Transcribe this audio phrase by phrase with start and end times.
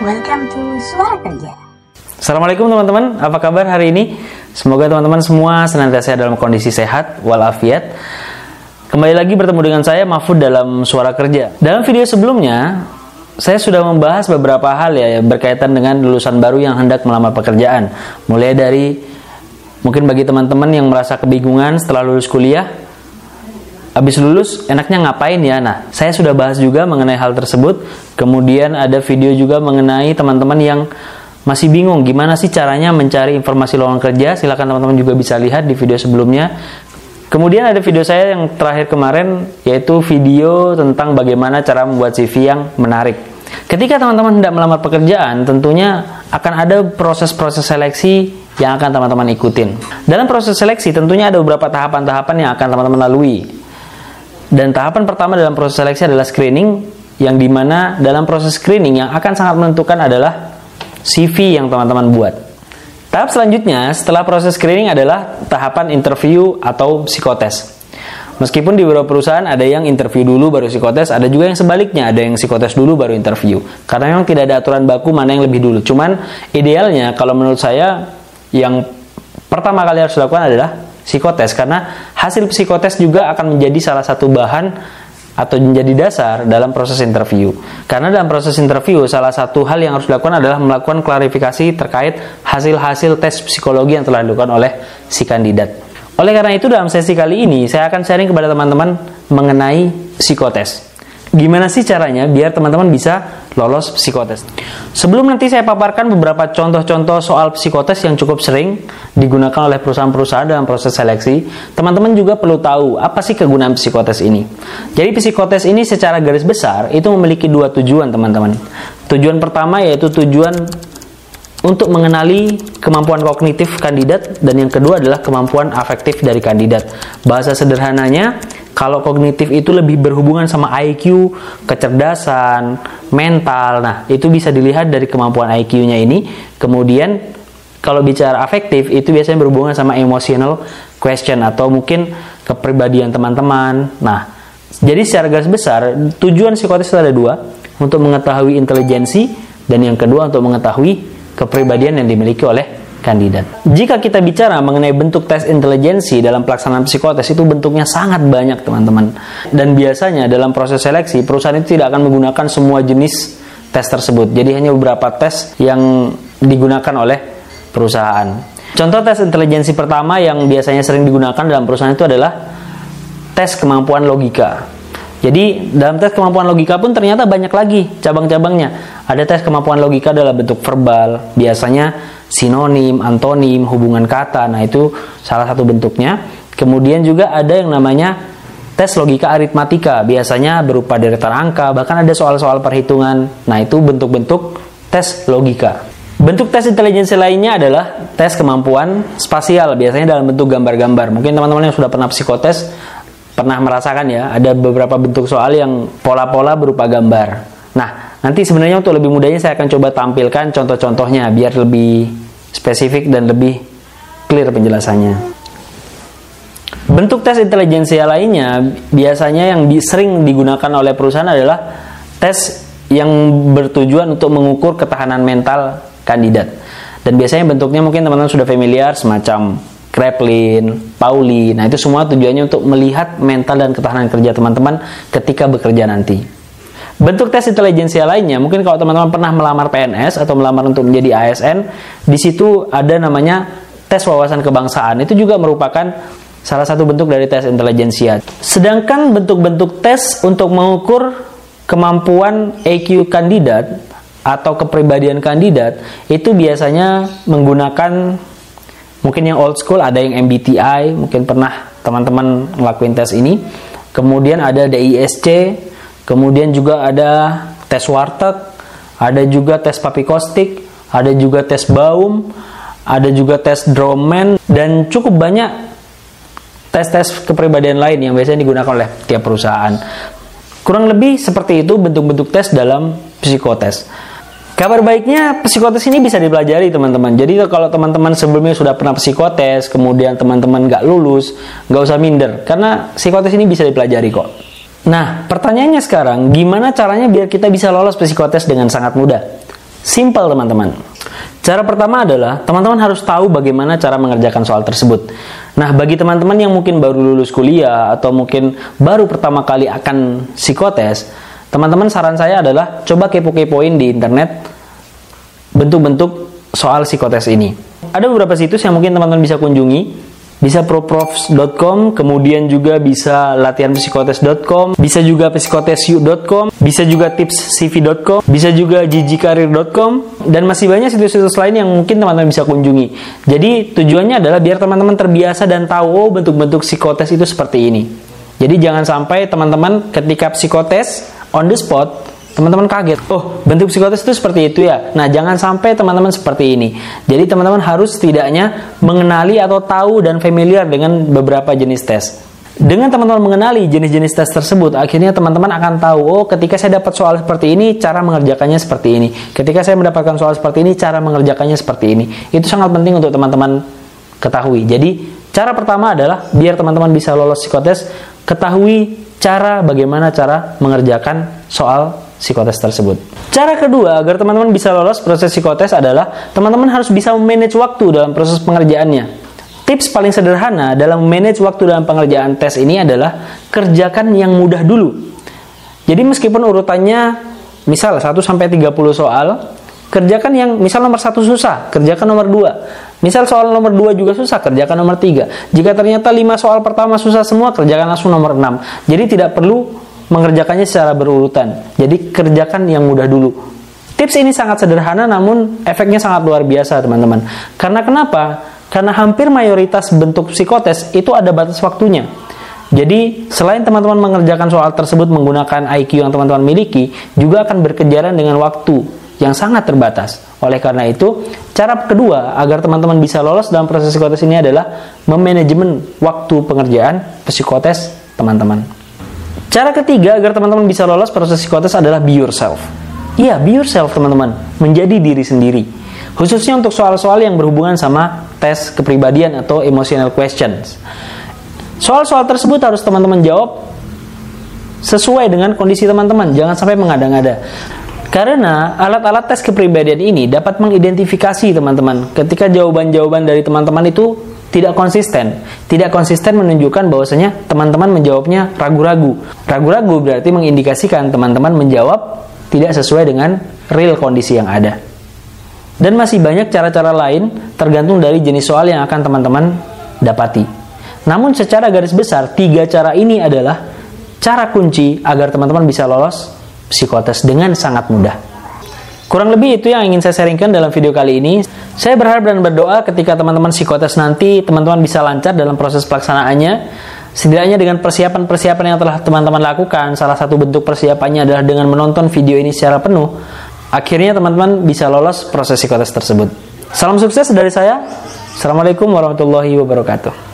[0.00, 1.52] Welcome to Suara Kerja.
[2.16, 4.16] Assalamualaikum teman-teman, apa kabar hari ini?
[4.56, 7.92] Semoga teman-teman semua senantiasa dalam kondisi sehat walafiat.
[8.88, 11.52] Kembali lagi bertemu dengan saya Mahfud dalam Suara Kerja.
[11.60, 12.88] Dalam video sebelumnya,
[13.36, 17.92] saya sudah membahas beberapa hal ya berkaitan dengan lulusan baru yang hendak melamar pekerjaan.
[18.24, 18.96] Mulai dari
[19.84, 22.81] mungkin bagi teman-teman yang merasa kebingungan setelah lulus kuliah,
[23.92, 25.60] Habis lulus enaknya ngapain ya?
[25.60, 27.84] Nah, saya sudah bahas juga mengenai hal tersebut.
[28.16, 30.80] Kemudian ada video juga mengenai teman-teman yang
[31.44, 34.40] masih bingung gimana sih caranya mencari informasi lowongan kerja.
[34.40, 36.56] Silahkan teman-teman juga bisa lihat di video sebelumnya.
[37.28, 42.72] Kemudian ada video saya yang terakhir kemarin yaitu video tentang bagaimana cara membuat CV yang
[42.80, 43.16] menarik.
[43.68, 46.00] Ketika teman-teman hendak melamar pekerjaan, tentunya
[46.32, 49.76] akan ada proses-proses seleksi yang akan teman-teman ikutin.
[50.04, 53.61] Dalam proses seleksi tentunya ada beberapa tahapan-tahapan yang akan teman-teman lalui.
[54.52, 56.84] Dan tahapan pertama dalam proses seleksi adalah screening,
[57.16, 60.52] yang di mana dalam proses screening yang akan sangat menentukan adalah
[61.00, 62.34] CV yang teman-teman buat.
[63.08, 67.80] Tahap selanjutnya setelah proses screening adalah tahapan interview atau psikotes.
[68.40, 72.20] Meskipun di beberapa perusahaan ada yang interview dulu baru psikotes, ada juga yang sebaliknya, ada
[72.20, 73.60] yang psikotes dulu baru interview.
[73.88, 75.80] Karena memang tidak ada aturan baku mana yang lebih dulu.
[75.80, 76.16] Cuman
[76.52, 78.12] idealnya kalau menurut saya
[78.52, 78.84] yang
[79.48, 84.72] pertama kali harus dilakukan adalah psikotes karena hasil psikotes juga akan menjadi salah satu bahan
[85.32, 87.56] atau menjadi dasar dalam proses interview.
[87.88, 93.16] Karena dalam proses interview salah satu hal yang harus dilakukan adalah melakukan klarifikasi terkait hasil-hasil
[93.16, 94.70] tes psikologi yang telah dilakukan oleh
[95.08, 95.72] si kandidat.
[96.20, 98.92] Oleh karena itu dalam sesi kali ini saya akan sharing kepada teman-teman
[99.32, 99.88] mengenai
[100.20, 100.91] psikotes.
[101.32, 104.44] Gimana sih caranya biar teman-teman bisa lolos psikotes?
[104.92, 108.84] Sebelum nanti saya paparkan beberapa contoh-contoh soal psikotes yang cukup sering
[109.16, 114.44] digunakan oleh perusahaan-perusahaan dalam proses seleksi, teman-teman juga perlu tahu apa sih kegunaan psikotes ini.
[114.92, 118.52] Jadi psikotes ini secara garis besar itu memiliki dua tujuan teman-teman.
[119.08, 120.52] Tujuan pertama yaitu tujuan
[121.62, 126.90] untuk mengenali kemampuan kognitif kandidat dan yang kedua adalah kemampuan afektif dari kandidat.
[127.22, 128.36] Bahasa sederhananya,
[128.72, 131.32] kalau kognitif itu lebih berhubungan sama IQ,
[131.68, 132.80] kecerdasan,
[133.12, 133.84] mental.
[133.84, 136.24] Nah, itu bisa dilihat dari kemampuan IQ-nya ini.
[136.56, 137.20] Kemudian
[137.84, 140.64] kalau bicara afektif itu biasanya berhubungan sama emotional
[140.96, 142.10] question atau mungkin
[142.48, 143.92] kepribadian teman-teman.
[144.00, 144.20] Nah,
[144.80, 147.38] jadi secara garis besar tujuan psikotes ada dua,
[147.82, 149.26] untuk mengetahui intelijensi
[149.66, 151.02] dan yang kedua untuk mengetahui
[151.34, 153.66] kepribadian yang dimiliki oleh kandidat.
[153.66, 159.10] Jika kita bicara mengenai bentuk tes intelijensi dalam pelaksanaan psikotes itu bentuknya sangat banyak teman-teman.
[159.50, 163.42] Dan biasanya dalam proses seleksi perusahaan itu tidak akan menggunakan semua jenis
[163.74, 164.30] tes tersebut.
[164.30, 167.18] Jadi hanya beberapa tes yang digunakan oleh
[167.74, 168.28] perusahaan.
[168.72, 172.32] Contoh tes intelijensi pertama yang biasanya sering digunakan dalam perusahaan itu adalah
[173.36, 174.64] tes kemampuan logika.
[175.22, 178.68] Jadi dalam tes kemampuan logika pun ternyata banyak lagi cabang-cabangnya.
[179.06, 181.94] Ada tes kemampuan logika dalam bentuk verbal, biasanya
[182.32, 184.48] sinonim, antonim, hubungan kata.
[184.48, 184.88] Nah, itu
[185.20, 186.24] salah satu bentuknya.
[186.56, 188.32] Kemudian juga ada yang namanya
[188.72, 193.28] tes logika aritmatika, biasanya berupa deretan angka, bahkan ada soal-soal perhitungan.
[193.44, 194.56] Nah, itu bentuk-bentuk
[194.88, 195.84] tes logika.
[196.22, 201.12] Bentuk tes intelijensi lainnya adalah tes kemampuan spasial, biasanya dalam bentuk gambar-gambar.
[201.12, 202.70] Mungkin teman-teman yang sudah pernah psikotes
[203.32, 207.28] pernah merasakan ya, ada beberapa bentuk soal yang pola-pola berupa gambar.
[207.74, 212.21] Nah, nanti sebenarnya untuk lebih mudahnya saya akan coba tampilkan contoh-contohnya biar lebih
[212.52, 213.58] spesifik dan lebih
[214.28, 215.32] clear penjelasannya.
[216.92, 218.60] Bentuk tes intelijensia lainnya
[218.92, 221.58] biasanya yang sering digunakan oleh perusahaan adalah
[222.20, 223.08] tes yang
[223.56, 226.52] bertujuan untuk mengukur ketahanan mental kandidat.
[227.02, 229.58] Dan biasanya bentuknya mungkin teman-teman sudah familiar semacam
[229.92, 231.52] Kraepelin, Pauli.
[231.52, 234.80] Nah, itu semua tujuannya untuk melihat mental dan ketahanan kerja teman-teman
[235.12, 236.41] ketika bekerja nanti.
[237.00, 241.64] Bentuk tes intelijensia lainnya, mungkin kalau teman-teman pernah melamar PNS atau melamar untuk menjadi ASN,
[242.04, 243.48] di situ ada namanya
[243.88, 245.00] tes wawasan kebangsaan.
[245.00, 245.88] Itu juga merupakan
[246.42, 248.20] salah satu bentuk dari tes intelijensia.
[248.42, 251.14] Sedangkan bentuk-bentuk tes untuk mengukur
[251.64, 253.80] kemampuan EQ kandidat
[254.22, 258.20] atau kepribadian kandidat itu biasanya menggunakan
[259.02, 263.34] Mungkin yang old school ada yang MBTI, mungkin pernah teman-teman ngelakuin tes ini.
[263.90, 265.26] Kemudian ada DISC,
[266.04, 267.10] kemudian juga ada
[267.66, 268.36] tes warteg,
[268.98, 270.62] ada juga tes papikostik,
[270.92, 272.30] ada juga tes baum,
[272.82, 275.50] ada juga tes Droman dan cukup banyak
[276.72, 279.76] tes-tes kepribadian lain yang biasanya digunakan oleh tiap perusahaan.
[280.64, 283.84] Kurang lebih seperti itu bentuk-bentuk tes dalam psikotes.
[284.56, 287.18] Kabar baiknya psikotes ini bisa dipelajari teman-teman.
[287.18, 291.34] Jadi kalau teman-teman sebelumnya sudah pernah psikotes, kemudian teman-teman nggak lulus,
[291.66, 294.51] nggak usah minder, karena psikotes ini bisa dipelajari kok.
[294.82, 299.22] Nah, pertanyaannya sekarang, gimana caranya biar kita bisa lolos psikotes dengan sangat mudah?
[299.82, 300.74] Simple, teman-teman.
[301.42, 305.10] Cara pertama adalah teman-teman harus tahu bagaimana cara mengerjakan soal tersebut.
[305.58, 311.10] Nah, bagi teman-teman yang mungkin baru lulus kuliah atau mungkin baru pertama kali akan psikotes,
[311.50, 314.46] teman-teman saran saya adalah coba kepo-kepoin di internet
[315.50, 316.10] bentuk-bentuk
[316.54, 317.54] soal psikotes ini.
[317.90, 320.11] Ada beberapa situs yang mungkin teman-teman bisa kunjungi
[320.42, 329.92] bisa proprofs.com, kemudian juga bisa latihanpsikotes.com, bisa juga psikotesu.com, bisa juga tipscv.com, bisa juga gigkarir.com,
[330.26, 332.86] dan masih banyak situs-situs lain yang mungkin teman-teman bisa kunjungi.
[333.24, 337.82] Jadi tujuannya adalah biar teman-teman terbiasa dan tahu oh, bentuk-bentuk psikotes itu seperti ini.
[338.42, 343.00] Jadi jangan sampai teman-teman ketika psikotes on the spot teman-teman kaget.
[343.12, 344.92] Oh, bentuk psikotes itu seperti itu ya.
[344.96, 346.74] Nah, jangan sampai teman-teman seperti ini.
[347.04, 352.04] Jadi, teman-teman harus setidaknya mengenali atau tahu dan familiar dengan beberapa jenis tes.
[352.52, 357.16] Dengan teman-teman mengenali jenis-jenis tes tersebut, akhirnya teman-teman akan tahu, oh ketika saya dapat soal
[357.16, 359.08] seperti ini, cara mengerjakannya seperti ini.
[359.32, 362.04] Ketika saya mendapatkan soal seperti ini, cara mengerjakannya seperti ini.
[362.28, 363.64] Itu sangat penting untuk teman-teman
[364.20, 364.68] ketahui.
[364.68, 365.00] Jadi,
[365.32, 367.88] cara pertama adalah biar teman-teman bisa lolos psikotes,
[368.28, 372.94] ketahui cara bagaimana cara mengerjakan soal psikotes tersebut.
[373.34, 378.14] Cara kedua agar teman-teman bisa lolos proses psikotes adalah teman-teman harus bisa memanage waktu dalam
[378.14, 379.18] proses pengerjaannya.
[379.66, 384.94] Tips paling sederhana dalam memanage waktu dalam pengerjaan tes ini adalah kerjakan yang mudah dulu.
[385.82, 387.18] Jadi meskipun urutannya
[387.66, 389.26] misal 1 sampai 30 soal,
[389.90, 393.02] kerjakan yang misal nomor satu susah, kerjakan nomor 2.
[393.02, 395.50] Misal soal nomor 2 juga susah, kerjakan nomor 3.
[395.50, 398.86] Jika ternyata 5 soal pertama susah semua, kerjakan langsung nomor 6.
[398.86, 399.74] Jadi tidak perlu
[400.12, 401.72] mengerjakannya secara berurutan.
[401.80, 403.32] Jadi kerjakan yang mudah dulu.
[403.96, 407.24] Tips ini sangat sederhana namun efeknya sangat luar biasa teman-teman.
[407.56, 408.22] Karena kenapa?
[408.68, 412.08] Karena hampir mayoritas bentuk psikotes itu ada batas waktunya.
[412.72, 416.88] Jadi, selain teman-teman mengerjakan soal tersebut menggunakan IQ yang teman-teman miliki,
[417.20, 418.80] juga akan berkejaran dengan waktu
[419.20, 420.24] yang sangat terbatas.
[420.40, 421.22] Oleh karena itu,
[421.52, 427.92] cara kedua agar teman-teman bisa lolos dalam proses psikotes ini adalah memanajemen waktu pengerjaan psikotes
[428.16, 428.81] teman-teman.
[429.52, 432.56] Cara ketiga agar teman-teman bisa lolos proses psikotes adalah be yourself.
[433.20, 435.68] Iya, be yourself teman-teman, menjadi diri sendiri.
[436.16, 440.80] Khususnya untuk soal-soal yang berhubungan sama tes kepribadian atau emotional questions.
[441.76, 443.68] Soal-soal tersebut harus teman-teman jawab
[444.80, 447.44] sesuai dengan kondisi teman-teman, jangan sampai mengada-ngada.
[448.08, 455.40] Karena alat-alat tes kepribadian ini dapat mengidentifikasi teman-teman ketika jawaban-jawaban dari teman-teman itu tidak konsisten.
[455.64, 459.16] Tidak konsisten menunjukkan bahwasanya teman-teman menjawabnya ragu-ragu.
[459.48, 463.40] Ragu-ragu berarti mengindikasikan teman-teman menjawab tidak sesuai dengan
[463.72, 464.76] real kondisi yang ada.
[465.80, 469.44] Dan masih banyak cara-cara lain tergantung dari jenis soal yang akan teman-teman
[470.04, 470.44] dapati.
[471.08, 473.56] Namun secara garis besar, tiga cara ini adalah
[474.20, 476.28] cara kunci agar teman-teman bisa lolos
[476.68, 478.31] psikotes dengan sangat mudah.
[479.12, 481.44] Kurang lebih itu yang ingin saya sharingkan dalam video kali ini.
[481.76, 486.52] Saya berharap dan berdoa ketika teman-teman psikotes nanti, teman-teman bisa lancar dalam proses pelaksanaannya.
[487.12, 492.40] Setidaknya dengan persiapan-persiapan yang telah teman-teman lakukan, salah satu bentuk persiapannya adalah dengan menonton video
[492.40, 493.20] ini secara penuh,
[493.68, 496.32] akhirnya teman-teman bisa lolos proses psikotes tersebut.
[496.72, 497.84] Salam sukses dari saya.
[498.32, 500.31] Assalamualaikum warahmatullahi wabarakatuh.